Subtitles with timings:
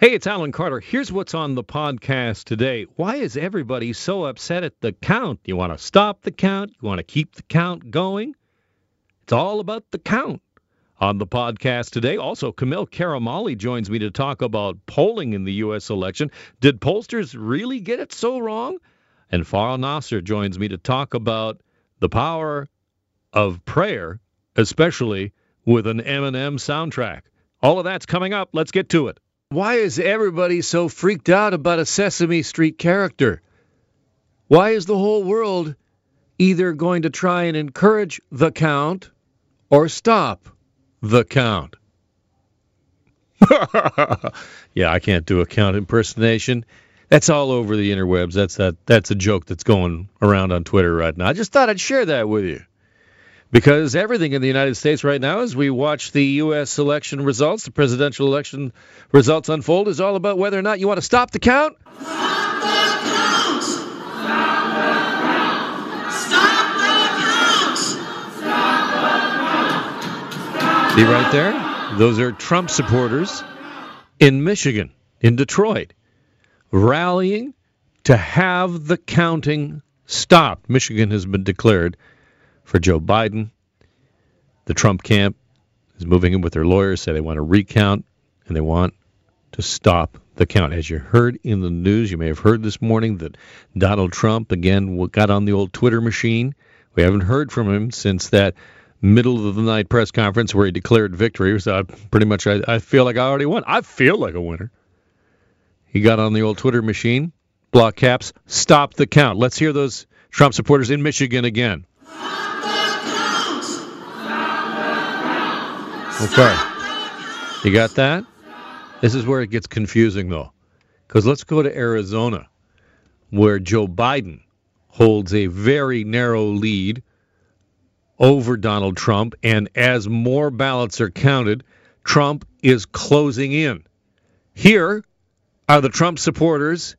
[0.00, 0.80] Hey, it's Alan Carter.
[0.80, 2.86] Here's what's on the podcast today.
[2.96, 5.40] Why is everybody so upset at the count?
[5.44, 6.70] You want to stop the count?
[6.80, 8.34] You want to keep the count going?
[9.24, 10.40] It's all about the count.
[11.00, 15.52] On the podcast today, also Kamil Karamali joins me to talk about polling in the
[15.64, 15.90] U.S.
[15.90, 16.30] election.
[16.60, 18.78] Did pollsters really get it so wrong?
[19.30, 21.60] And Farah Nasser joins me to talk about
[21.98, 22.70] the power
[23.34, 24.18] of prayer,
[24.56, 25.34] especially
[25.66, 27.24] with an Eminem soundtrack.
[27.62, 28.48] All of that's coming up.
[28.54, 29.20] Let's get to it.
[29.52, 33.42] Why is everybody so freaked out about a Sesame Street character?
[34.46, 35.74] Why is the whole world
[36.38, 39.10] either going to try and encourage the count
[39.68, 40.48] or stop
[41.02, 41.74] the count?
[44.72, 46.64] yeah, I can't do a count impersonation.
[47.08, 48.34] That's all over the interwebs.
[48.34, 51.26] That's that that's a joke that's going around on Twitter right now.
[51.26, 52.64] I just thought I'd share that with you
[53.50, 56.78] because everything in the United States right now, as we watch the U.S.
[56.78, 58.72] election results, the presidential election
[59.12, 61.76] results unfold, is all about whether or not you want to stop the count.
[70.94, 71.98] See right there?
[71.98, 73.42] Those are Trump supporters
[74.18, 75.92] in Michigan, in Detroit,
[76.70, 77.54] rallying
[78.04, 80.68] to have the counting stopped.
[80.68, 81.96] Michigan has been declared
[82.64, 83.50] for Joe Biden.
[84.66, 85.36] The Trump camp
[85.98, 88.04] is moving in with their lawyers, say they want to recount
[88.46, 88.94] and they want
[89.52, 90.72] to stop the count.
[90.72, 93.36] As you heard in the news, you may have heard this morning that
[93.76, 96.54] Donald Trump again got on the old Twitter machine.
[96.94, 98.54] We haven't heard from him since that
[99.02, 101.60] middle of the night press conference where he declared victory.
[101.60, 103.64] So I, pretty much, I, I feel like I already won.
[103.66, 104.70] I feel like a winner.
[105.86, 107.32] He got on the old Twitter machine,
[107.72, 109.38] block caps, stop the count.
[109.38, 111.84] Let's hear those Trump supporters in Michigan again.
[116.22, 116.54] Okay.
[117.64, 118.24] You got that?
[119.00, 120.52] This is where it gets confusing, though.
[121.08, 122.46] Because let's go to Arizona,
[123.30, 124.42] where Joe Biden
[124.88, 127.02] holds a very narrow lead
[128.18, 129.34] over Donald Trump.
[129.42, 131.64] And as more ballots are counted,
[132.04, 133.84] Trump is closing in.
[134.52, 135.02] Here
[135.68, 136.96] are the Trump supporters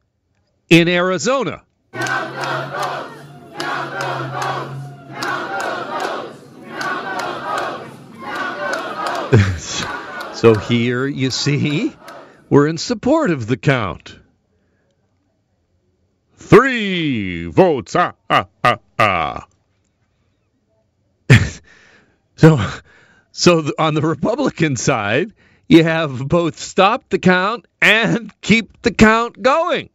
[0.70, 1.64] in Arizona.
[10.42, 11.94] So here you see,
[12.50, 14.18] we're in support of the count.
[16.36, 17.96] Three votes.
[17.96, 19.48] Ah, ah, ah, ah.
[22.38, 22.60] so,
[23.32, 25.32] so on the Republican side,
[25.70, 29.92] you have both stop the count and keep the count going.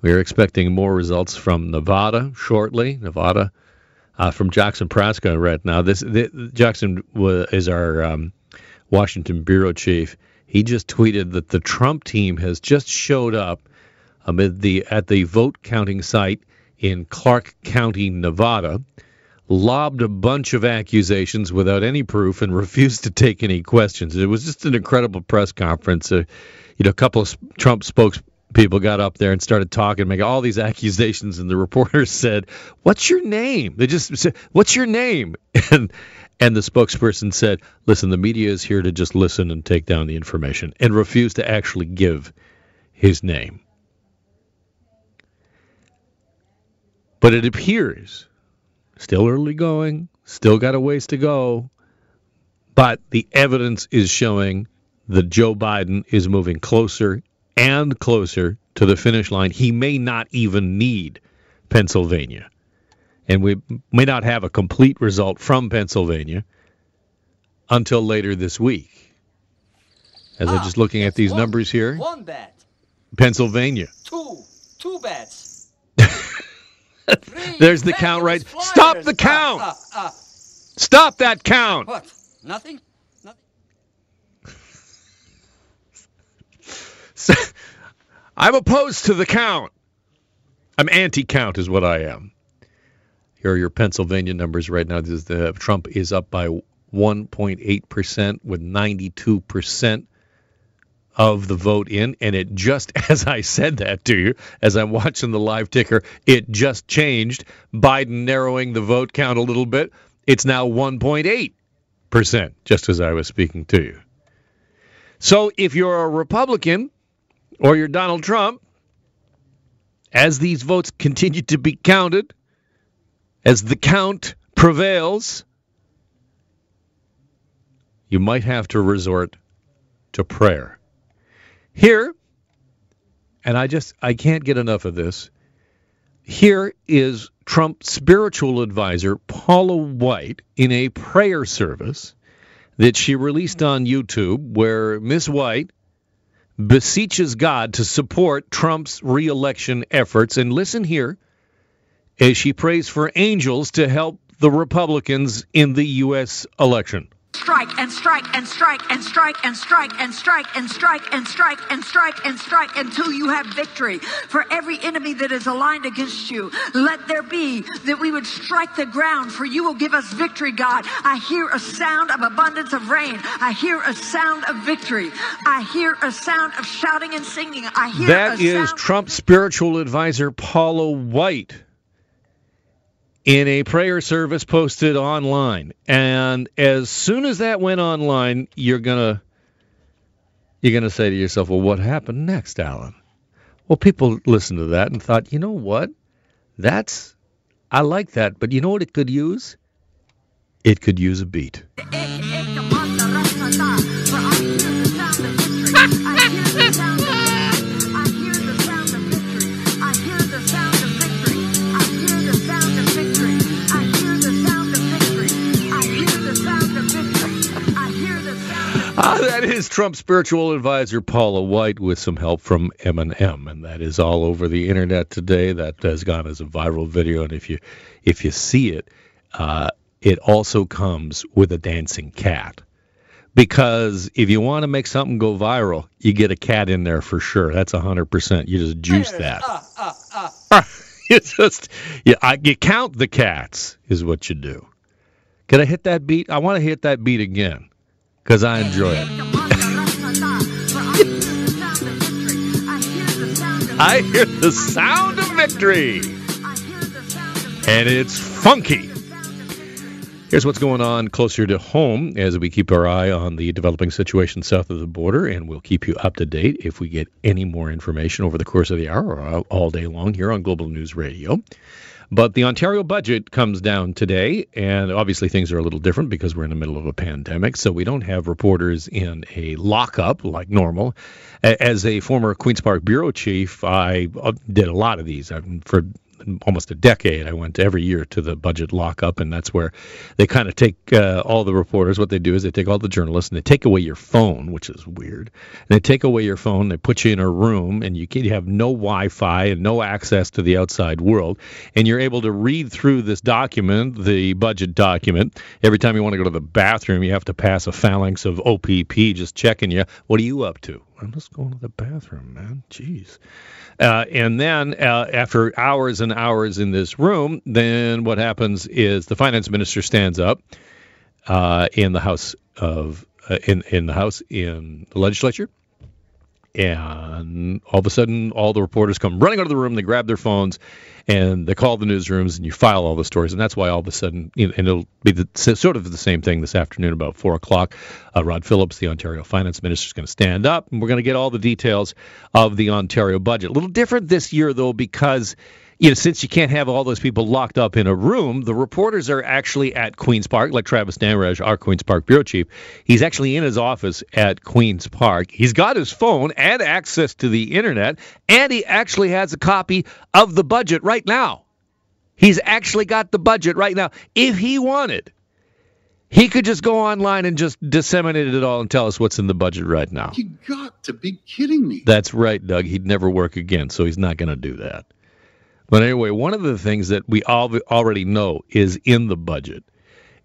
[0.00, 3.00] We're expecting more results from Nevada shortly.
[3.02, 3.50] Nevada
[4.16, 5.82] uh, from Jackson Proskow right now.
[5.82, 7.02] This, this Jackson
[7.50, 8.32] is our um,
[8.90, 10.16] Washington bureau chief.
[10.46, 13.68] He just tweeted that the Trump team has just showed up
[14.24, 16.40] amid the at the vote counting site
[16.78, 18.82] in Clark County, Nevada,
[19.48, 24.16] lobbed a bunch of accusations without any proof and refused to take any questions.
[24.16, 26.10] It was just an incredible press conference.
[26.12, 26.24] Uh,
[26.76, 28.20] you know, a couple of Trump spokes
[28.52, 32.46] people got up there and started talking, making all these accusations, and the reporters said,
[32.82, 35.36] "What's your name?" They just said, "What's your name?"
[35.70, 35.92] and
[36.38, 40.06] and the spokesperson said, "Listen, the media is here to just listen and take down
[40.06, 42.32] the information," and refused to actually give
[42.92, 43.60] his name.
[47.20, 48.26] But it appears,
[48.98, 51.70] still early going, still got a ways to go,
[52.74, 54.68] but the evidence is showing
[55.08, 57.22] that Joe Biden is moving closer
[57.56, 59.50] and closer to the finish line.
[59.50, 61.20] He may not even need
[61.68, 62.48] Pennsylvania.
[63.28, 66.44] And we may not have a complete result from Pennsylvania
[67.68, 69.14] until later this week.
[70.38, 71.96] As ah, I'm just looking at these one, numbers here.
[71.96, 72.54] One bet.
[73.16, 73.88] Pennsylvania.
[74.04, 74.38] Two.
[74.78, 75.72] Two bets.
[77.58, 78.44] There's the count right.
[78.60, 79.62] Stop the count.
[79.62, 80.10] Uh, uh, uh.
[80.10, 81.88] Stop that count.
[81.88, 82.12] What?
[82.44, 82.80] Nothing?
[88.36, 89.72] I'm opposed to the count.
[90.78, 92.32] I'm anti-count, is what I am.
[93.40, 94.98] Here are your Pennsylvania numbers right now.
[94.98, 96.48] Is the, Trump is up by
[96.92, 100.08] 1.8 percent with 92 percent
[101.16, 104.90] of the vote in, and it just as I said that to you, as I'm
[104.90, 107.44] watching the live ticker, it just changed.
[107.72, 109.92] Biden narrowing the vote count a little bit.
[110.26, 111.52] It's now 1.8
[112.10, 114.00] percent, just as I was speaking to you.
[115.18, 116.90] So if you're a Republican
[117.58, 118.62] or you're Donald Trump,
[120.12, 122.32] as these votes continue to be counted,
[123.44, 125.44] as the count prevails,
[128.08, 129.36] you might have to resort
[130.12, 130.78] to prayer.
[131.72, 132.14] Here,
[133.44, 135.30] and I just I can't get enough of this.
[136.22, 142.14] Here is Trump's spiritual advisor Paula White in a prayer service
[142.78, 145.70] that she released on YouTube where Miss White
[146.58, 151.18] beseeches God to support Trump's reelection efforts and listen here
[152.18, 157.08] as she prays for angels to help the Republicans in the US election.
[157.46, 161.60] Strike and strike and strike and strike and strike and strike and strike and strike
[161.70, 164.00] and strike and strike until you have victory.
[164.00, 168.74] For every enemy that is aligned against you, let there be that we would strike
[168.74, 170.86] the ground, for you will give us victory, God.
[171.04, 173.20] I hear a sound of abundance of rain.
[173.40, 175.12] I hear a sound of victory.
[175.46, 177.62] I hear a sound of shouting and singing.
[177.76, 181.54] I hear That is Trump's spiritual advisor Paula White
[183.26, 185.72] in a prayer service posted online.
[185.86, 189.20] And as soon as that went online, you're gonna
[190.62, 192.94] you're gonna say to yourself, "Well, what happened next, Alan?"
[193.68, 195.90] Well, people listened to that and thought, "You know what?
[196.56, 197.14] That's
[197.70, 199.56] I like that, but you know what it could use?
[200.64, 201.64] It could use a beat."
[219.26, 223.98] That is Trump's spiritual advisor Paula White with some help from Eminem, and that is
[223.98, 225.52] all over the internet today.
[225.52, 227.58] That has gone as a viral video, and if you
[228.04, 228.88] if you see it,
[229.34, 229.68] uh,
[230.00, 232.62] it also comes with a dancing cat.
[233.34, 237.02] Because if you want to make something go viral, you get a cat in there
[237.02, 237.52] for sure.
[237.52, 238.48] That's a hundred percent.
[238.48, 239.42] You just juice that.
[241.10, 241.68] you just
[242.06, 244.66] yeah, I, you count the cats is what you do.
[245.48, 246.30] Can I hit that beat?
[246.30, 247.68] I want to hit that beat again
[248.26, 249.06] because I enjoy it.
[253.78, 255.98] I hear the sound of victory,
[257.70, 258.90] and it's funky.
[260.28, 263.92] Here's what's going on closer to home as we keep our eye on the developing
[263.92, 267.06] situation south of the border, and we'll keep you up to date if we get
[267.22, 270.32] any more information over the course of the hour or all- all day long here
[270.32, 271.40] on Global News Radio.
[272.10, 276.36] But the Ontario budget comes down today, and obviously things are a little different because
[276.36, 280.24] we're in the middle of a pandemic, so we don't have reporters in a lockup
[280.24, 280.94] like normal.
[281.42, 285.32] As a former Queen's Park bureau chief, I uh, did a lot of these.
[285.64, 285.84] For
[286.42, 289.72] almost a decade, I went every year to the budget lockup, and that's where
[290.16, 291.98] they kind of take uh, all the reporters.
[291.98, 294.52] What they do is they take all the journalists and they take away your phone,
[294.52, 295.30] which is weird.
[295.68, 298.24] And they take away your phone, they put you in a room, and you, can,
[298.24, 301.38] you have no Wi-Fi and no access to the outside world,
[301.74, 305.40] and you're able to read through this document, the budget document.
[305.62, 308.24] Every time you want to go to the bathroom, you have to pass a phalanx
[308.24, 309.84] of OPP just checking you.
[310.06, 310.85] What are you up to?
[311.00, 312.62] I'm just going to the bathroom, man.
[312.70, 313.18] Jeez.
[313.78, 319.06] Uh, and then uh, after hours and hours in this room, then what happens is
[319.06, 320.40] the finance minister stands up
[321.26, 325.50] uh, in the House of uh, in in the House in the legislature,
[326.56, 329.74] and all of a sudden, all the reporters come running out of the room.
[329.74, 330.58] They grab their phones,
[331.06, 333.32] and they call the newsrooms, and you file all the stories.
[333.32, 335.90] And that's why all of a sudden, you know, and it'll be the, sort of
[335.90, 337.76] the same thing this afternoon about four o'clock.
[338.14, 340.98] Uh, Rod Phillips, the Ontario finance minister, is going to stand up, and we're going
[340.98, 341.94] to get all the details
[342.34, 343.50] of the Ontario budget.
[343.50, 345.36] A little different this year, though, because
[345.78, 348.54] you know, since you can't have all those people locked up in a room, the
[348.54, 352.46] reporters are actually at Queen's Park, like Travis Dhanraj, our Queen's Park bureau chief.
[352.84, 355.30] He's actually in his office at Queen's Park.
[355.30, 359.84] He's got his phone and access to the internet, and he actually has a copy
[360.14, 361.44] of the budget right now.
[362.14, 363.90] He's actually got the budget right now.
[364.14, 365.12] If he wanted,
[366.08, 369.26] he could just go online and just disseminate it all and tell us what's in
[369.26, 370.12] the budget right now.
[370.14, 371.82] You got to be kidding me.
[371.84, 372.64] That's right, Doug.
[372.64, 374.86] He'd never work again, so he's not going to do that.
[375.68, 379.64] But anyway, one of the things that we all already know is in the budget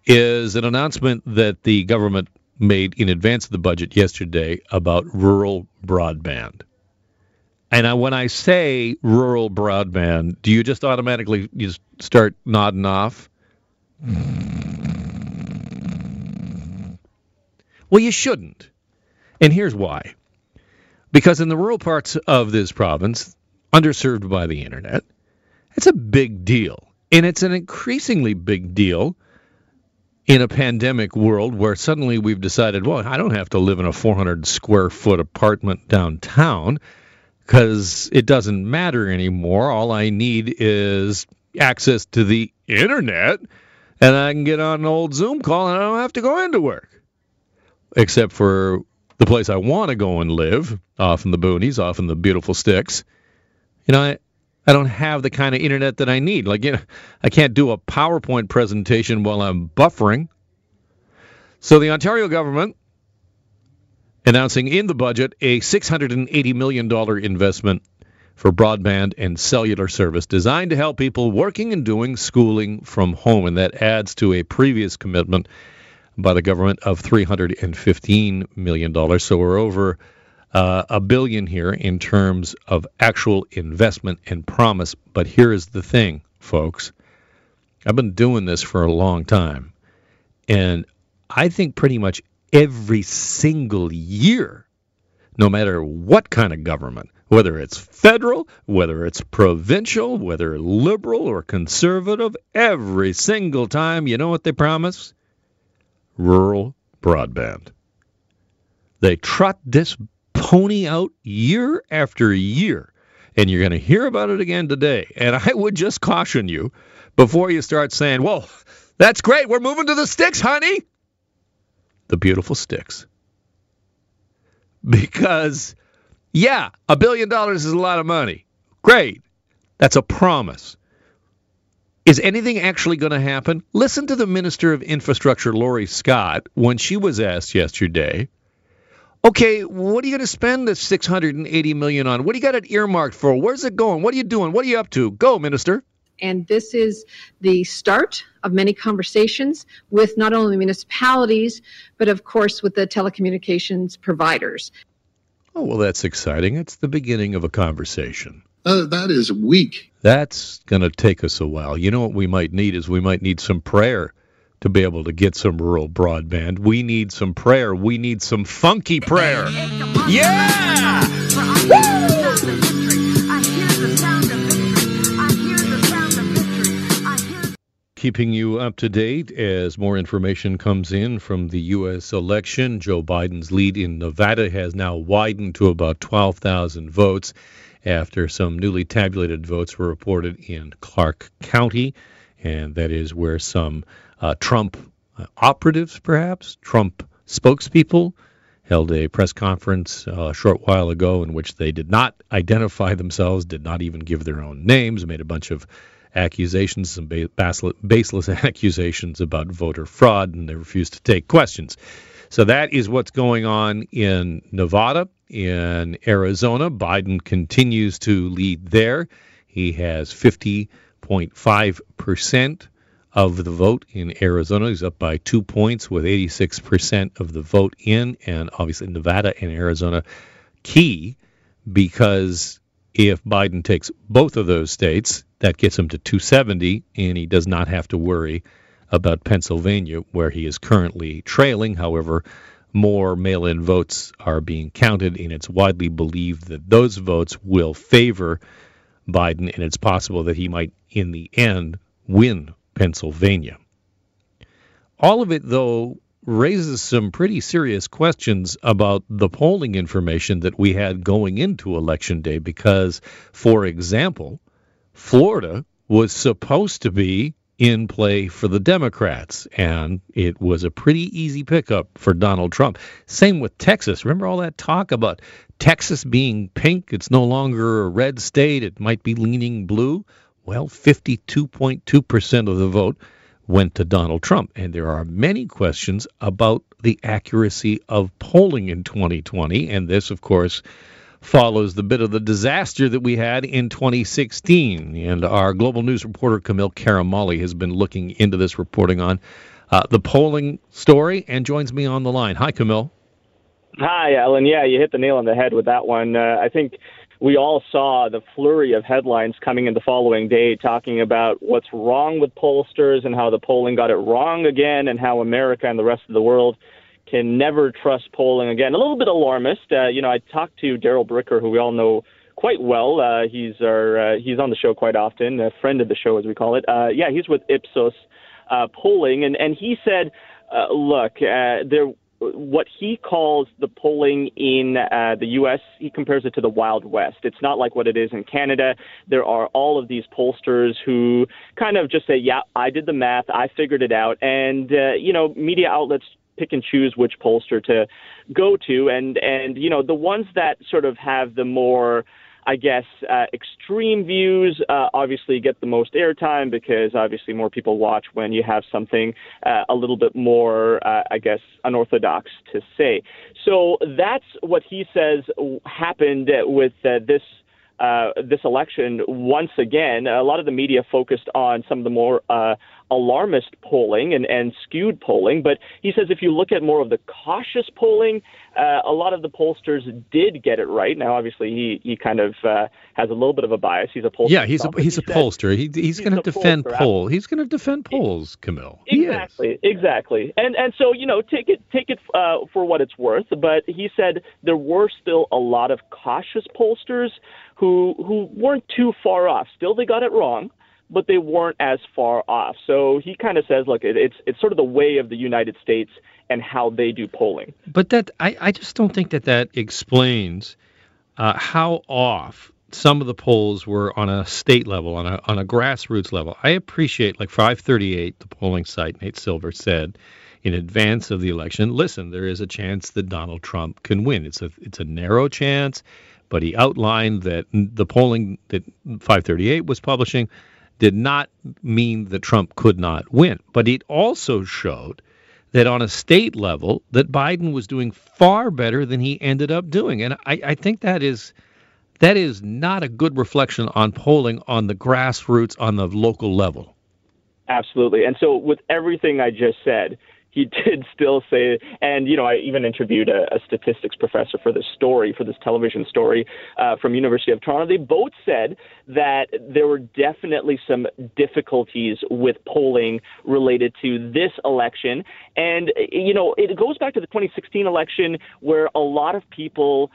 [0.05, 2.29] is an announcement that the government
[2.59, 6.61] made in advance of the budget yesterday about rural broadband.
[7.71, 13.29] And I, when I say rural broadband, do you just automatically just start nodding off?
[17.89, 18.69] Well, you shouldn't.
[19.39, 20.15] And here's why.
[21.11, 23.35] Because in the rural parts of this province,
[23.73, 25.03] underserved by the internet,
[25.81, 26.93] it's a big deal.
[27.11, 29.15] And it's an increasingly big deal
[30.27, 33.87] in a pandemic world where suddenly we've decided, well, I don't have to live in
[33.87, 36.77] a 400 square foot apartment downtown
[37.39, 39.71] because it doesn't matter anymore.
[39.71, 41.25] All I need is
[41.59, 43.39] access to the internet
[43.99, 46.45] and I can get on an old Zoom call and I don't have to go
[46.45, 46.89] into work.
[47.97, 48.81] Except for
[49.17, 52.15] the place I want to go and live, off in the boonies, off in the
[52.15, 53.03] beautiful sticks,
[53.87, 54.19] you know, I,
[54.65, 56.47] I don't have the kind of internet that I need.
[56.47, 56.79] Like, you know,
[57.23, 60.27] I can't do a PowerPoint presentation while I'm buffering.
[61.59, 62.75] So the Ontario government
[64.25, 66.91] announcing in the budget a $680 million
[67.23, 67.81] investment
[68.35, 73.45] for broadband and cellular service designed to help people working and doing schooling from home.
[73.45, 75.47] And that adds to a previous commitment
[76.17, 79.19] by the government of $315 million.
[79.19, 79.97] So we're over
[80.53, 84.95] uh, a billion here in terms of actual investment and promise.
[84.95, 86.91] But here is the thing, folks.
[87.85, 89.73] I've been doing this for a long time.
[90.47, 90.85] And
[91.29, 94.65] I think pretty much every single year,
[95.37, 101.41] no matter what kind of government, whether it's federal, whether it's provincial, whether liberal or
[101.41, 105.13] conservative, every single time, you know what they promise?
[106.17, 107.69] Rural broadband.
[108.99, 109.95] They trot this
[110.41, 112.91] pony out year after year,
[113.37, 115.13] and you're going to hear about it again today.
[115.15, 116.73] And I would just caution you
[117.15, 118.49] before you start saying, well,
[118.97, 120.81] that's great, we're moving to the sticks, honey
[122.11, 123.07] the beautiful sticks.
[124.87, 125.75] Because,
[126.33, 128.45] yeah, a billion dollars is a lot of money.
[128.81, 129.23] Great.
[129.77, 130.75] That's a promise.
[132.05, 133.63] Is anything actually going to happen?
[133.71, 138.27] Listen to the Minister of Infrastructure, Laurie Scott, when she was asked yesterday,
[139.23, 142.23] okay, what are you going to spend the 680 million on?
[142.23, 143.35] What do you got it earmarked for?
[143.35, 144.01] Where's it going?
[144.01, 144.51] What are you doing?
[144.51, 145.11] What are you up to?
[145.11, 145.83] Go, Minister.
[146.21, 147.05] And this is
[147.41, 151.61] the start of many conversations with not only municipalities,
[151.97, 154.71] but of course with the telecommunications providers.
[155.55, 156.55] Oh, well, that's exciting.
[156.55, 158.43] It's the beginning of a conversation.
[158.63, 159.91] Uh, that is weak.
[160.01, 161.77] That's going to take us a while.
[161.77, 164.13] You know what we might need is we might need some prayer
[164.61, 166.59] to be able to get some rural broadband.
[166.59, 167.75] We need some prayer.
[167.75, 169.47] We need some funky prayer.
[170.07, 171.07] Yeah!
[178.01, 182.13] keeping you up to date as more information comes in from the U.S.
[182.13, 182.79] election.
[182.79, 187.31] Joe Biden's lead in Nevada has now widened to about 12,000 votes
[187.85, 191.93] after some newly tabulated votes were reported in Clark County,
[192.43, 193.83] and that is where some
[194.21, 194.77] uh, Trump
[195.17, 198.13] uh, operatives, perhaps, Trump spokespeople,
[198.63, 202.93] held a press conference uh, a short while ago in which they did not identify
[202.95, 205.67] themselves, did not even give their own names, made a bunch of
[206.15, 211.75] accusations, some baseless accusations about voter fraud, and they refused to take questions.
[212.29, 215.09] So that is what's going on in Nevada.
[215.27, 219.09] In Arizona, Biden continues to lead there.
[219.47, 222.67] He has 50.5%
[223.13, 224.69] of the vote in Arizona.
[224.69, 228.17] He's up by two points with 86% of the vote in.
[228.25, 230.03] And obviously, Nevada and Arizona
[230.63, 231.17] key
[231.71, 232.59] because
[232.93, 237.47] if Biden takes both of those states, that gets him to 270, and he does
[237.47, 238.43] not have to worry
[238.91, 241.75] about Pennsylvania, where he is currently trailing.
[241.75, 242.23] However,
[242.73, 247.73] more mail in votes are being counted, and it's widely believed that those votes will
[247.73, 248.39] favor
[249.07, 253.59] Biden, and it's possible that he might, in the end, win Pennsylvania.
[254.99, 260.73] All of it, though, raises some pretty serious questions about the polling information that we
[260.73, 263.01] had going into Election Day, because,
[263.33, 264.39] for example,
[264.93, 271.03] Florida was supposed to be in play for the Democrats, and it was a pretty
[271.21, 272.79] easy pickup for Donald Trump.
[273.05, 274.05] Same with Texas.
[274.05, 275.21] Remember all that talk about
[275.59, 276.93] Texas being pink?
[276.93, 280.03] It's no longer a red state, it might be leaning blue.
[280.45, 282.97] Well, 52.2% of the vote
[283.47, 284.51] went to Donald Trump.
[284.55, 289.69] And there are many questions about the accuracy of polling in 2020.
[289.69, 290.63] And this, of course,
[291.21, 294.95] follows the bit of the disaster that we had in 2016.
[294.95, 299.19] And our global news reporter, Kamil Karamali, has been looking into this, reporting on
[299.69, 302.35] uh, the polling story, and joins me on the line.
[302.35, 302.91] Hi, Kamil.
[303.77, 304.45] Hi, Ellen.
[304.45, 306.15] Yeah, you hit the nail on the head with that one.
[306.15, 306.73] Uh, I think
[307.21, 311.67] we all saw the flurry of headlines coming in the following day talking about what's
[311.71, 315.77] wrong with pollsters and how the polling got it wrong again and how America and
[315.77, 316.57] the rest of the world
[317.07, 318.73] can never trust polling again.
[318.73, 319.71] A little bit alarmist.
[319.71, 322.03] Uh, you know, I talked to Darrell Bricker, who we all know
[322.35, 322.99] quite well.
[322.99, 326.17] Uh, he's our uh, he's on the show quite often, a friend of the show
[326.17, 326.65] as we call it.
[326.67, 327.93] Uh, yeah, he's with Ipsos
[328.49, 330.11] uh, polling, and and he said,
[330.51, 331.85] uh, look, uh, there
[332.21, 336.85] what he calls the polling in uh, the U.S., he compares it to the Wild
[336.85, 337.17] West.
[337.23, 338.75] It's not like what it is in Canada.
[339.07, 341.25] There are all of these pollsters who
[341.57, 344.17] kind of just say, yeah, I did the math, I figured it out.
[344.21, 346.05] And, uh, you know, media outlets
[346.37, 347.87] pick and choose which pollster to
[348.33, 352.05] go to, and and you know the ones that sort of have the more
[352.45, 357.77] I guess, uh, extreme views uh, obviously get the most airtime because obviously more people
[357.77, 359.13] watch when you have something
[359.45, 363.03] uh, a little bit more, uh, I guess, unorthodox to say.
[363.45, 365.23] So that's what he says
[365.65, 367.21] happened with uh, this.
[367.79, 371.89] Uh, this election, once again, a lot of the media focused on some of the
[371.89, 372.21] more
[372.91, 375.41] alarmist polling and, and skewed polling.
[375.41, 378.21] But he says if you look at more of the cautious polling,
[378.57, 379.81] uh, a lot of the pollsters
[380.11, 380.97] did get it right.
[380.97, 383.89] Now, obviously, he he kind of uh, has a little bit of a bias.
[383.93, 384.29] He's a pollster.
[384.29, 385.55] Yeah, he's a he's he a said- pollster.
[385.55, 387.07] He, he's, going to defend poll.
[387.07, 388.79] He's going to defend polls, Kamil.
[388.87, 392.97] Exactly, exactly, and and so you know, take it take it uh, for what it's
[392.97, 393.27] worth.
[393.29, 397.09] But he said there were still a lot of cautious pollsters
[397.55, 399.47] who who weren't too far off.
[399.55, 400.51] Still, they got it wrong,
[400.91, 402.55] but they weren't as far off.
[402.67, 405.15] So he kind of says, look, it, it's it's sort of the way of the
[405.15, 405.89] United States
[406.29, 407.53] and how they do polling.
[407.65, 410.57] But that I, I just don't think that that explains
[411.17, 415.39] uh, how off some of the polls were on a state level, on a on
[415.39, 416.37] a grassroots level.
[416.43, 419.97] I appreciate like 538, the polling site, Nate Silver said
[420.43, 424.25] in advance of the election, listen, there is a chance that Donald Trump can win.
[424.25, 425.83] It's a it's a narrow chance,
[426.29, 430.29] but he outlined that the polling that 538 was publishing
[430.81, 431.29] did not
[431.61, 433.39] mean that Trump could not win.
[433.53, 435.03] But it also showed
[435.51, 439.69] that on a state level that Biden was doing far better than he ended up
[439.69, 440.01] doing.
[440.01, 441.33] And I, I think that is
[441.99, 446.75] that is not a good reflection on polling on the grassroots on the local level.
[447.47, 448.03] Absolutely.
[448.03, 449.99] And so, with everything I just said,
[450.31, 454.51] he did still say, and you know, I even interviewed a, a statistics professor for
[454.51, 456.25] this story, for this television story
[456.57, 457.67] uh, from University of Toronto.
[457.67, 458.57] They both said
[458.87, 465.03] that there were definitely some difficulties with polling related to this election,
[465.35, 469.91] and you know, it goes back to the 2016 election where a lot of people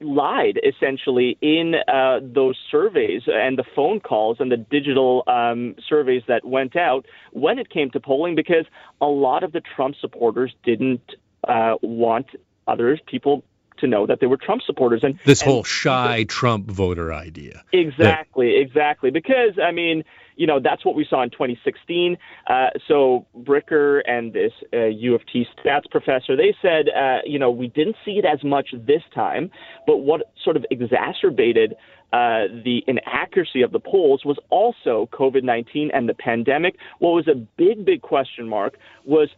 [0.00, 6.22] lied essentially in uh, those surveys and the phone calls and the digital um, surveys
[6.28, 8.64] that went out when it came to polling because
[9.00, 11.14] a lot of the Trump supporters didn't
[11.46, 12.26] uh, want
[12.66, 13.44] others people
[13.78, 17.62] to know that they were Trump supporters and This and whole shy Trump voter idea.
[17.72, 19.10] Exactly, exactly.
[19.10, 20.02] Because I mean,
[20.36, 22.16] you know, that's what we saw in 2016.
[22.46, 27.38] Uh, so Bricker and this uh, U of T stats professor, they said, uh, you
[27.38, 29.50] know, we didn't see it as much this time,
[29.86, 31.74] but what sort of exacerbated
[32.12, 36.76] uh, the inaccuracy of the polls was also COVID 19 and the pandemic.
[36.98, 39.28] What was a big, big question mark was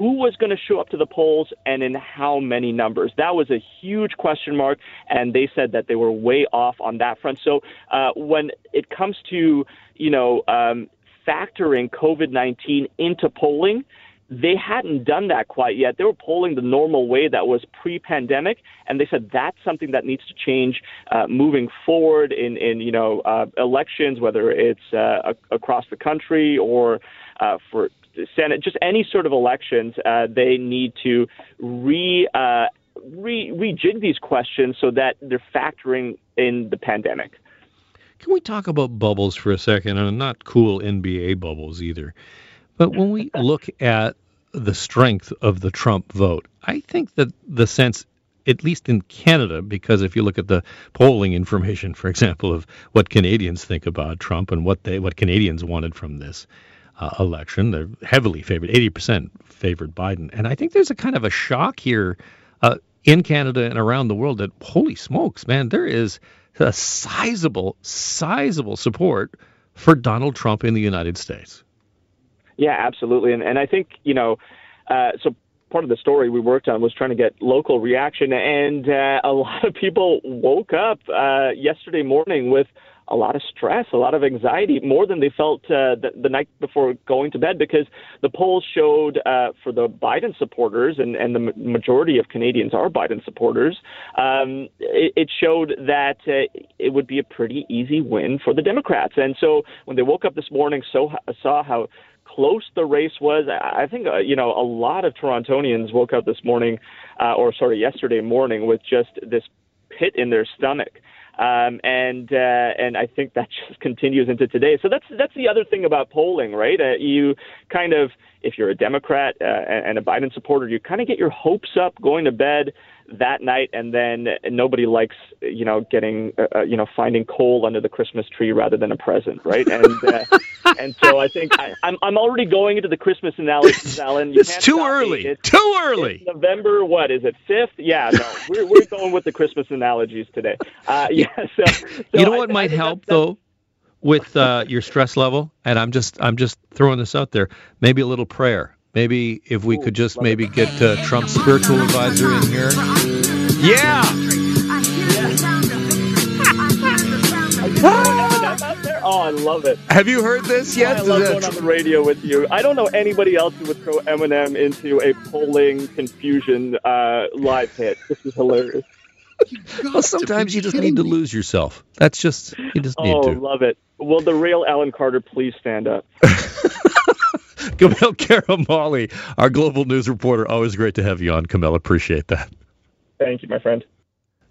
[0.00, 3.12] who was going to show up to the polls and in how many numbers.
[3.18, 4.78] That was a huge question mark,
[5.10, 7.38] and they said that they were way off on that front.
[7.44, 7.60] So
[7.92, 10.88] uh, when it comes to you know um,
[11.28, 13.84] factoring COVID nineteen into polling.
[14.32, 15.96] They hadn't done that quite yet.
[15.98, 20.04] They were polling the normal way that was pre-pandemic, and they said that's something that
[20.04, 25.32] needs to change uh, moving forward in, in you know uh, elections, whether it's uh,
[25.50, 27.00] across the country or
[27.40, 27.90] uh, for
[28.36, 31.26] Senate, just any sort of elections, uh, they need to
[31.58, 32.66] re, uh,
[33.04, 37.32] re rejig these questions so that they're factoring in the pandemic.
[38.18, 39.96] Can we talk about bubbles for a second?
[39.96, 42.14] And not cool NBA bubbles either.
[42.76, 44.16] But when we look at
[44.52, 48.04] the strength of the Trump vote, I think that the sense,
[48.46, 52.66] at least in Canada, because if you look at the polling information, for example, of
[52.92, 56.46] what Canadians think about Trump and what they what Canadians wanted from this
[57.00, 61.24] uh, election, they're heavily favored, 80% favored Biden, and I think there's a kind of
[61.24, 62.16] a shock here
[62.62, 66.20] uh, in Canada and around the world that holy smokes, man, there is
[66.58, 69.34] a sizable, sizable support
[69.74, 71.64] for Donald Trump in the United States.
[72.56, 73.32] Yeah, absolutely.
[73.32, 74.38] And and I think you know,
[74.88, 75.34] uh, so
[75.70, 79.20] part of the story we worked on was trying to get local reaction, and uh,
[79.24, 82.66] a lot of people woke up uh, yesterday morning with
[83.10, 86.28] a lot of stress, a lot of anxiety, more than they felt uh, the, the
[86.28, 87.86] night before going to bed, because
[88.22, 92.72] the polls showed uh, for the Biden supporters, and, and the ma- majority of Canadians
[92.74, 93.78] are Biden supporters,
[94.16, 96.46] um, it, it showed that uh,
[96.78, 99.14] it would be a pretty easy win for the Democrats.
[99.16, 101.10] And so when they woke up this morning, so
[101.42, 101.88] saw how
[102.24, 103.48] close the race was.
[103.48, 106.78] I I think uh, you know a lot of Torontonians woke up this morning,
[107.20, 109.42] uh, or sorry, yesterday morning, with just this
[109.96, 111.00] pit in their stomach.
[111.40, 114.78] Um, and uh, and I think that just continues into today.
[114.82, 116.78] So that's that's the other thing about polling, right?
[116.78, 117.34] Uh, you
[117.70, 118.10] kind of,
[118.42, 121.70] if you're a Democrat uh, and a Biden supporter, you kind of get your hopes
[121.80, 122.72] up going to bed
[123.12, 127.64] that night, and then nobody likes you know getting uh, uh, you know finding coal
[127.66, 129.66] under the Christmas tree rather than a present, right?
[129.66, 130.24] And uh,
[130.78, 134.32] and so I think I, I'm I'm already going into the Christmas analogies, Alan.
[134.32, 135.26] You It's too early.
[135.26, 136.22] It's- Too early.
[136.26, 137.34] November, what is it?
[137.46, 137.72] Fifth?
[137.76, 140.56] Yeah, no, we're we're going with the Christmas analogies today.
[140.86, 143.38] Uh, yeah, so, so you know what I might think help that's- though
[144.02, 147.50] with uh, your stress level and i'm just i'm just throwing this out there
[147.82, 152.32] maybe a little prayer maybe if we could just maybe get uh, trump's spiritual advisor
[152.32, 152.70] in here
[153.60, 154.02] yeah
[157.60, 159.00] Eminem out there?
[159.02, 159.78] Oh, I love it.
[159.88, 162.46] have you heard this yet I love Uh, going on the radio with you.
[162.50, 167.74] I don't know anybody else who would throw Eminem into a polling confusion uh, live
[167.76, 167.98] hit.
[168.08, 168.84] This is hilarious.
[169.84, 173.30] well, sometimes you just need to lose yourself that's just you just need to.
[173.30, 173.78] Oh, love it.
[173.98, 176.04] Will the real Alan Carter please stand up?
[177.78, 182.50] Kamil Karamali, our global news reporter always great to have you on Kamil appreciate that
[183.20, 183.84] Thank you, my friend.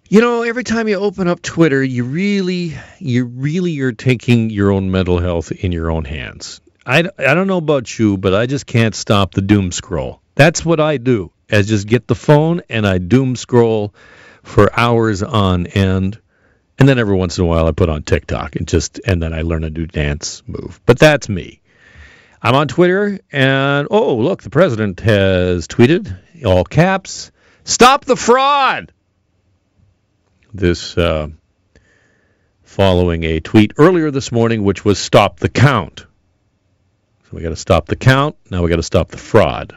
[0.08, 4.70] You know, every time you open up Twitter, you really, you really are taking your
[4.70, 6.60] own mental health in your own hands.
[6.86, 10.22] I, I don't know about you, but I just can't stop the doom scroll.
[10.36, 11.32] That's what I do.
[11.50, 13.92] I just get the phone and I doom scroll
[14.44, 16.20] for hours on end.
[16.78, 19.34] And then every once in a while I put on TikTok and just, and then
[19.34, 20.80] I learn a new dance move.
[20.86, 21.59] But that's me.
[22.42, 27.30] I'm on Twitter and, oh, look, the president has tweeted, all caps,
[27.64, 28.92] stop the fraud
[30.52, 31.28] this uh,
[32.62, 36.06] following a tweet earlier this morning, which was stop the count.
[37.24, 38.36] So we got to stop the count.
[38.50, 39.76] Now we got to stop the fraud.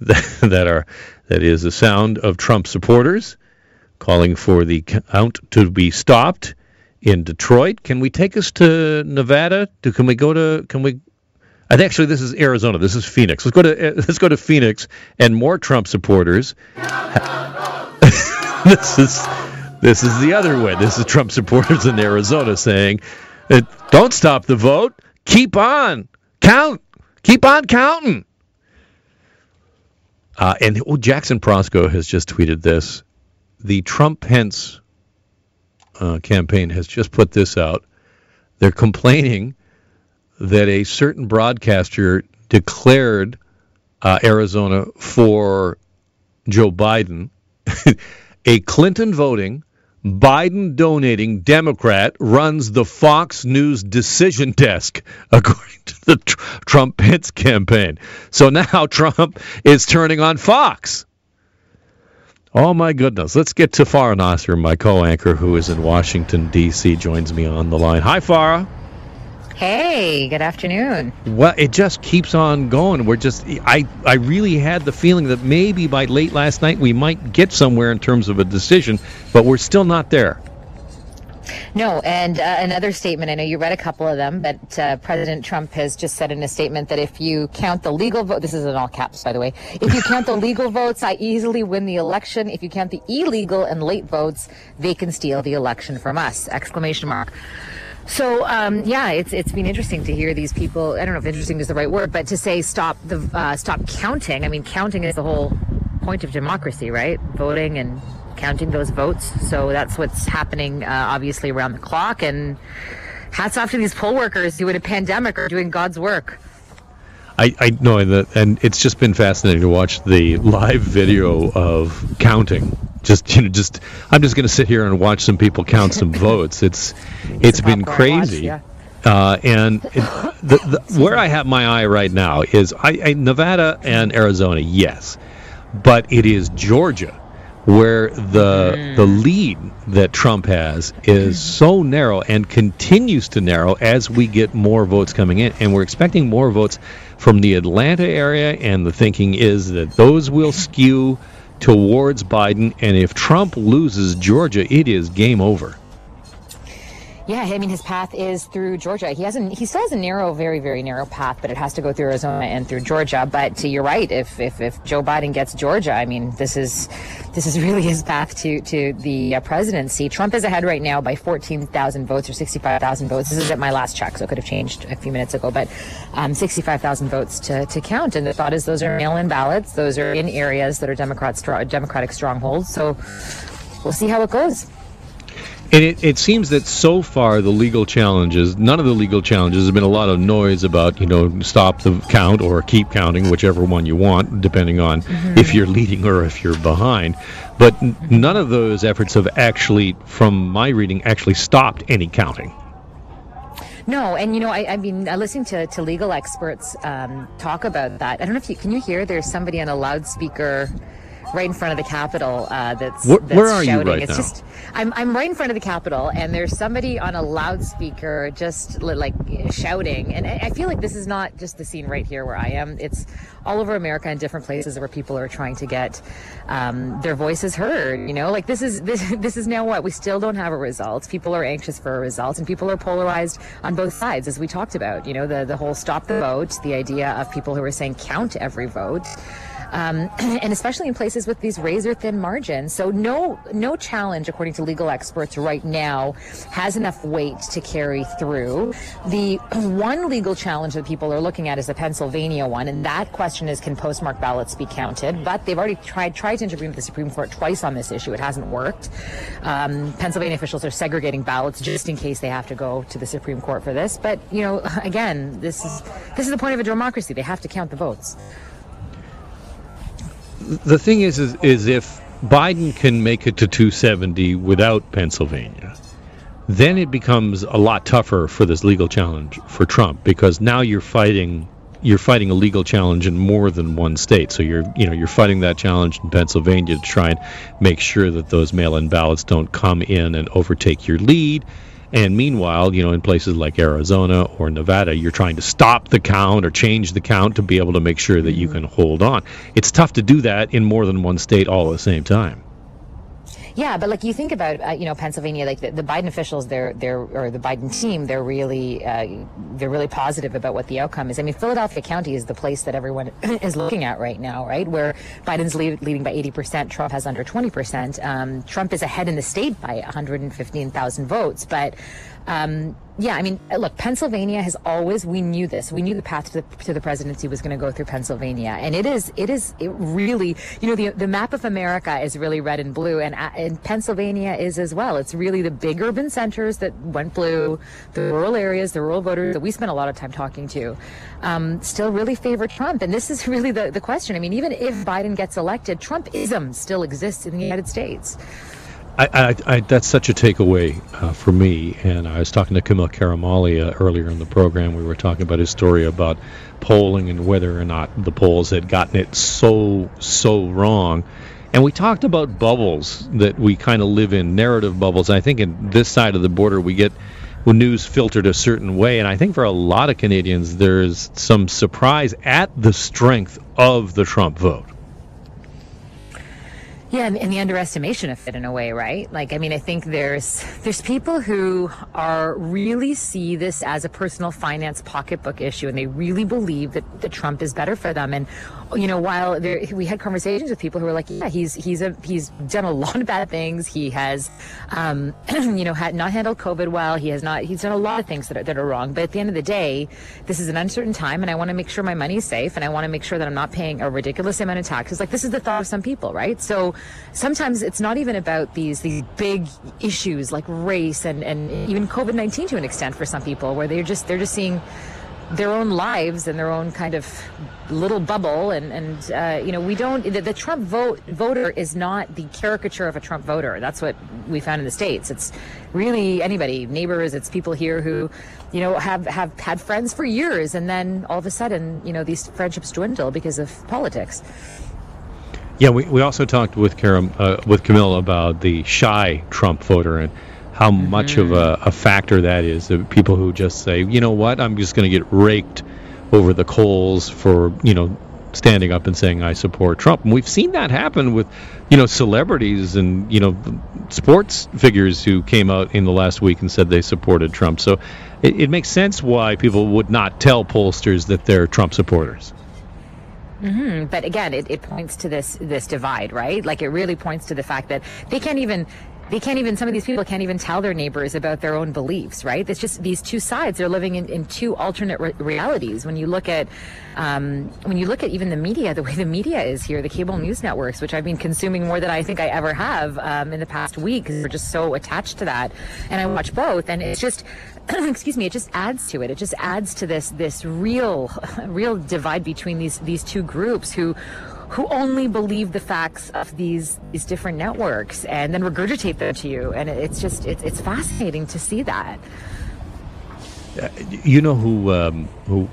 [0.00, 0.86] that are
[1.26, 3.36] that is the sound of Trump supporters
[3.98, 6.54] calling for the count to be stopped
[7.00, 7.82] in Detroit.
[7.82, 9.68] Can we take us to Nevada?
[9.82, 10.64] Do, can we go to?
[10.68, 11.00] Can we?
[11.70, 12.78] I think actually this is Arizona.
[12.78, 13.44] This is Phoenix.
[13.44, 16.54] Let's go to let's go to Phoenix and more Trump supporters.
[18.64, 19.26] this is
[19.80, 20.74] this is the other way.
[20.76, 23.00] This is Trump supporters in Arizona saying,
[23.50, 24.94] uh, "Don't stop the vote.
[25.24, 26.08] Keep on
[26.40, 26.80] count.
[27.22, 28.24] Keep on counting."
[30.36, 33.02] Uh, and oh, Jackson Proskow has just tweeted this.
[33.60, 34.80] The Trump Pence
[35.98, 37.84] uh, campaign has just put this out.
[38.58, 39.54] They're complaining
[40.40, 43.38] that a certain broadcaster declared
[44.02, 45.78] uh, Arizona for
[46.48, 47.30] Joe Biden.
[48.44, 49.64] a Clinton voting,
[50.04, 57.30] Biden donating Democrat runs the Fox News decision desk, according to the tr- Trump Pence
[57.30, 57.98] campaign.
[58.30, 61.04] So now Trump is turning on Fox.
[62.54, 63.36] Oh my goodness.
[63.36, 67.44] Let's get to Farah Nasser, my co anchor who is in Washington, D.C., joins me
[67.44, 68.00] on the line.
[68.00, 68.66] Hi, Farah.
[69.54, 71.12] Hey, good afternoon.
[71.26, 73.04] Well, it just keeps on going.
[73.04, 76.92] We're just I I really had the feeling that maybe by late last night we
[76.92, 78.98] might get somewhere in terms of a decision,
[79.32, 80.40] but we're still not there.
[81.74, 83.30] No, and uh, another statement.
[83.30, 86.32] I know you read a couple of them, but uh, President Trump has just said
[86.32, 89.24] in a statement that if you count the legal vote, this is in all caps,
[89.24, 89.52] by the way.
[89.80, 92.48] If you count the legal votes, I easily win the election.
[92.48, 96.48] If you count the illegal and late votes, they can steal the election from us!
[96.48, 97.32] Exclamation mark.
[98.06, 100.92] So um, yeah, it's it's been interesting to hear these people.
[100.92, 103.56] I don't know if interesting is the right word, but to say stop the uh,
[103.56, 104.44] stop counting.
[104.44, 105.52] I mean, counting is the whole
[106.02, 107.20] point of democracy, right?
[107.36, 108.00] Voting and
[108.38, 109.24] counting those votes.
[109.48, 112.22] So that's what's happening, uh, obviously around the clock.
[112.22, 112.56] And
[113.32, 116.38] hats off to these poll workers who, in a pandemic, are doing God's work.
[117.38, 122.16] I, I know that, and it's just been fascinating to watch the live video of
[122.18, 122.76] counting.
[123.02, 125.94] Just you know, just I'm just going to sit here and watch some people count
[125.94, 126.64] some votes.
[126.64, 126.94] It's
[127.28, 128.44] it's been popcorn watch, crazy.
[128.46, 128.60] yeah.
[129.04, 129.92] Uh, and it,
[130.42, 134.60] the, the, where I have my eye right now is I, I, Nevada and Arizona,
[134.60, 135.16] yes,
[135.72, 137.18] but it is Georgia
[137.68, 138.96] where the hmm.
[138.96, 144.54] the lead that Trump has is so narrow and continues to narrow as we get
[144.54, 146.78] more votes coming in, and we're expecting more votes
[147.18, 151.18] from the Atlanta area, and the thinking is that those will skew
[151.60, 155.77] towards Biden, and if Trump loses Georgia, it is game over.
[157.28, 159.10] Yeah, I mean his path is through Georgia.
[159.10, 159.52] He hasn't.
[159.52, 162.06] He still has a narrow, very, very narrow path, but it has to go through
[162.06, 163.28] Arizona and through Georgia.
[163.30, 164.10] But you're right.
[164.10, 166.88] If if, if Joe Biden gets Georgia, I mean this is
[167.34, 170.08] this is really his path to to the uh, presidency.
[170.08, 173.28] Trump is ahead right now by 14,000 votes or 65,000 votes.
[173.28, 175.50] This is at my last check, so it could have changed a few minutes ago.
[175.50, 175.68] But
[176.14, 179.74] um, 65,000 votes to to count, and the thought is those are mail-in ballots.
[179.74, 181.36] Those are in areas that are Democrat
[181.68, 182.72] Democratic strongholds.
[182.72, 182.96] So
[183.84, 184.66] we'll see how it goes.
[185.70, 189.64] And it, it seems that so far the legal challenges, none of the legal challenges,
[189.64, 193.28] has been a lot of noise about, you know, stop the count or keep counting,
[193.28, 195.02] whichever one you want, depending on
[195.36, 197.16] if you're leading or if you're behind.
[197.58, 202.54] But n- none of those efforts have actually, from my reading, actually stopped any counting.
[203.86, 207.64] No, and you know, I, I mean, uh, listening to, to legal experts um, talk
[207.64, 208.22] about that.
[208.22, 209.04] I don't know if you can you hear.
[209.04, 210.70] There's somebody on a loudspeaker
[211.34, 213.86] right in front of the Capitol uh, that's, Where- that's where are you shouting.
[213.88, 214.16] right it's now?
[214.16, 218.30] just I'm I'm right in front of the Capitol, and there's somebody on a loudspeaker
[218.34, 219.14] just li- like
[219.50, 220.14] shouting.
[220.14, 222.48] And I I feel like this is not just the scene right here where I
[222.48, 222.76] am.
[222.80, 223.06] It's
[223.46, 226.00] all over America and different places where people are trying to get
[226.48, 228.06] um, their voices heard.
[228.06, 230.56] You know, like this is this this is now what we still don't have a
[230.56, 231.08] result.
[231.08, 234.46] People are anxious for a result, and people are polarized on both sides, as we
[234.46, 235.06] talked about.
[235.06, 237.94] You know, the the whole stop the vote, the idea of people who are saying
[237.96, 239.06] count every vote.
[239.72, 242.72] Um, and especially in places with these razor thin margins.
[242.72, 246.12] So no no challenge, according to legal experts right now,
[246.50, 248.72] has enough weight to carry through.
[249.06, 253.12] The one legal challenge that people are looking at is the Pennsylvania one, and that
[253.12, 255.24] question is can postmark ballots be counted?
[255.24, 258.12] But they've already tried tried to intervene with the Supreme Court twice on this issue.
[258.12, 258.88] It hasn't worked.
[259.42, 263.06] Um, Pennsylvania officials are segregating ballots just in case they have to go to the
[263.06, 263.98] Supreme Court for this.
[264.00, 265.82] But you know, again, this is
[266.16, 267.14] this is the point of a democracy.
[267.14, 268.16] They have to count the votes.
[270.48, 275.76] The thing is, is, is if Biden can make it to 270 without Pennsylvania,
[276.48, 280.80] then it becomes a lot tougher for this legal challenge for Trump because now you're
[280.80, 281.46] fighting
[281.80, 284.32] you're fighting a legal challenge in more than one state.
[284.32, 287.18] So you're you know you're fighting that challenge in Pennsylvania to try and
[287.60, 291.44] make sure that those mail-in ballots don't come in and overtake your lead.
[291.92, 296.00] And meanwhile, you know, in places like Arizona or Nevada, you're trying to stop the
[296.00, 298.56] count or change the count to be able to make sure that you mm-hmm.
[298.56, 299.22] can hold on.
[299.54, 302.42] It's tough to do that in more than one state all at the same time.
[303.58, 306.46] Yeah, but like you think about, uh, you know, Pennsylvania, like the, the Biden officials,
[306.46, 309.08] they're they're or the Biden team, they're really uh,
[309.54, 311.18] they're really positive about what the outcome is.
[311.18, 313.10] I mean, Philadelphia County is the place that everyone
[313.42, 314.68] is looking at right now, right?
[314.68, 314.94] Where
[315.26, 317.98] Biden's lead, leading by 80 percent, Trump has under 20 percent.
[318.00, 321.74] Um, Trump is ahead in the state by 115,000 votes, but.
[322.28, 325.70] Um, yeah, I mean, look, Pennsylvania has always, we knew this.
[325.70, 328.58] We knew the path to the, to the presidency was going to go through Pennsylvania.
[328.60, 332.18] And it is, it is, it really, you know, the, the map of America is
[332.18, 334.96] really red and blue, and, uh, and Pennsylvania is as well.
[334.96, 337.60] It's really the big urban centers that went blue,
[337.94, 340.76] the rural areas, the rural voters that we spent a lot of time talking to,
[341.22, 342.82] um, still really favor Trump.
[342.82, 344.16] And this is really the, the question.
[344.16, 348.18] I mean, even if Biden gets elected, Trumpism still exists in the United States.
[348.98, 351.76] I, I, I, that's such a takeaway uh, for me.
[351.84, 354.74] And I was talking to Kamil Karamali uh, earlier in the program.
[354.74, 356.18] We were talking about his story about
[356.58, 361.04] polling and whether or not the polls had gotten it so, so wrong.
[361.52, 365.10] And we talked about bubbles that we kind of live in, narrative bubbles.
[365.10, 366.92] I think in this side of the border, we get
[367.46, 368.98] news filtered a certain way.
[368.98, 373.94] And I think for a lot of Canadians, there's some surprise at the strength of
[373.94, 374.66] the Trump vote.
[376.90, 379.12] Yeah, and, the underestimation of it in a way, right?
[379.12, 383.90] Like, I mean, I think there's there's people who are really see this as a
[383.90, 388.14] personal finance pocketbook issue, and they really believe that, that Trump is better for them.
[388.14, 388.26] And
[388.76, 391.82] you know, while there, we had conversations with people who were like, yeah, he's he's
[391.82, 393.66] a he's done a lot of bad things.
[393.66, 394.30] He has,
[394.70, 396.96] um, you know, had not handled COVID well.
[396.96, 397.42] He has not.
[397.42, 398.92] He's done a lot of things that are, that are wrong.
[398.92, 399.88] But at the end of the day,
[400.26, 402.56] this is an uncertain time, and I want to make sure my money is safe,
[402.56, 405.00] and I want to make sure that I'm not paying a ridiculous amount of taxes.
[405.00, 406.40] Like this is the thought of some people, right?
[406.40, 406.74] So
[407.12, 409.48] sometimes it's not even about these these big
[409.80, 413.68] issues like race and and even COVID nineteen to an extent for some people, where
[413.68, 414.60] they're just they're just seeing
[415.30, 417.06] their own lives and their own kind of
[417.70, 418.50] little bubble.
[418.50, 422.24] And and uh, you know we don't the, the Trump vote voter is not the
[422.32, 423.60] caricature of a Trump voter.
[423.60, 423.96] That's what
[424.28, 425.10] we found in the states.
[425.10, 425.32] It's
[425.72, 428.10] really anybody neighbors it's people here who
[428.52, 431.92] you know have have had friends for years and then all of a sudden you
[431.92, 434.22] know these friendships dwindle because of politics.
[435.58, 439.98] Yeah, we, we also talked with Karam, uh, with Kamil about the shy Trump voter
[439.98, 440.12] and
[440.58, 442.66] how much of a, a factor that is.
[442.66, 445.62] The people who just say, you know what, I'm just going to get raked
[446.10, 447.96] over the coals for you know
[448.32, 450.02] standing up and saying I support Trump.
[450.02, 451.28] And we've seen that happen with
[451.70, 453.36] you know celebrities and you know
[453.90, 457.60] sports figures who came out in the last week and said they supported Trump.
[457.60, 457.78] So
[458.20, 462.32] it, it makes sense why people would not tell pollsters that they're Trump supporters.
[463.40, 466.44] hmm But again, it, it points to this this divide, right?
[466.44, 468.66] Like it really points to the fact that they can't even
[469.10, 471.72] they can't even some of these people can't even tell their neighbors about their own
[471.72, 472.48] beliefs right?
[472.48, 475.86] It's just these two sides they're living in, in two alternate re- realities.
[475.86, 476.48] When you look at
[476.96, 479.88] um, when you look at even the media the way the media is here the
[479.88, 483.32] cable news networks which i've been consuming more than i think i ever have um,
[483.32, 485.52] in the past week because we're just so attached to that.
[485.90, 487.24] And i watch both and it's just
[487.68, 489.10] excuse me it just adds to it.
[489.10, 491.10] It just adds to this this real
[491.46, 493.94] real divide between these these two groups who
[494.50, 499.28] who only believe the facts of these these different networks and then regurgitate them to
[499.28, 499.52] you.
[499.52, 501.98] And it's just it's, it's fascinating to see that.
[504.04, 505.48] You know who um, who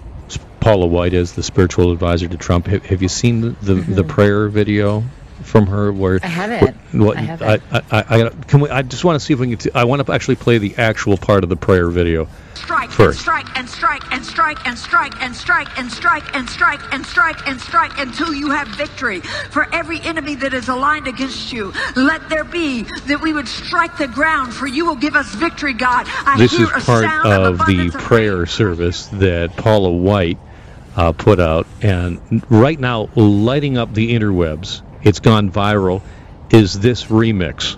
[0.59, 2.67] Paula White is, the spiritual advisor to Trump.
[2.67, 5.03] Have, have you seen the, the, the prayer video
[5.43, 5.91] from her?
[5.91, 6.19] Where.
[6.23, 6.75] I haven't.
[6.93, 7.63] What, I haven't.
[7.71, 8.69] I, I, I, I- can we?
[8.69, 9.57] I just want to see if we can.
[9.57, 12.27] T- I want to actually play the actual part of the prayer video.
[12.53, 13.19] strike First.
[13.19, 17.05] and strike and strike and strike and strike and strike and strike and strike and
[17.05, 19.19] strike and strike until you have victory.
[19.19, 23.97] For every enemy that is aligned against you, let there be that we would strike
[23.97, 26.05] the ground, for you will give us victory, God.
[26.07, 28.45] I This hear is a part sound of the abundance of prayer rain.
[28.45, 30.37] service that Paula White
[30.95, 34.81] uh, put out, and right now lighting up the interwebs.
[35.05, 36.01] It's gone viral.
[36.51, 37.77] Is this remix?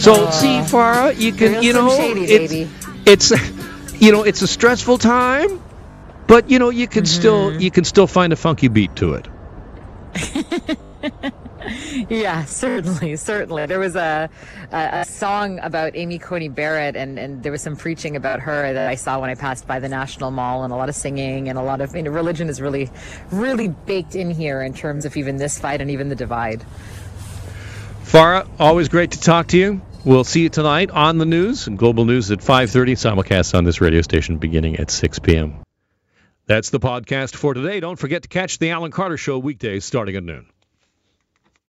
[0.00, 2.70] So see, Farah, you can, you know, Shady, it's, baby.
[3.04, 3.30] it's,
[4.00, 5.60] you know, it's a stressful time,
[6.26, 7.60] but you know, you can still, Mm-hmm.
[7.60, 9.28] you can still find a funky beat to it.
[12.08, 13.66] Yeah, certainly, certainly.
[13.66, 14.28] There was a,
[14.72, 18.72] a a song about Amy Coney Barrett, and and there was some preaching about her
[18.72, 21.48] that I saw when I passed by the National Mall, and a lot of singing,
[21.48, 22.90] and a lot of you know, religion is really,
[23.30, 26.64] really baked in here in terms of even this fight and even the divide.
[28.04, 29.80] Farah, always great to talk to you.
[30.04, 32.92] We'll see you tonight on the news and global news at 5:30.
[32.92, 35.62] Simulcast on this radio station beginning at 6 p.m.
[36.46, 37.80] That's the podcast for today.
[37.80, 40.46] Don't forget to catch the Alan Carter Show weekdays starting at noon.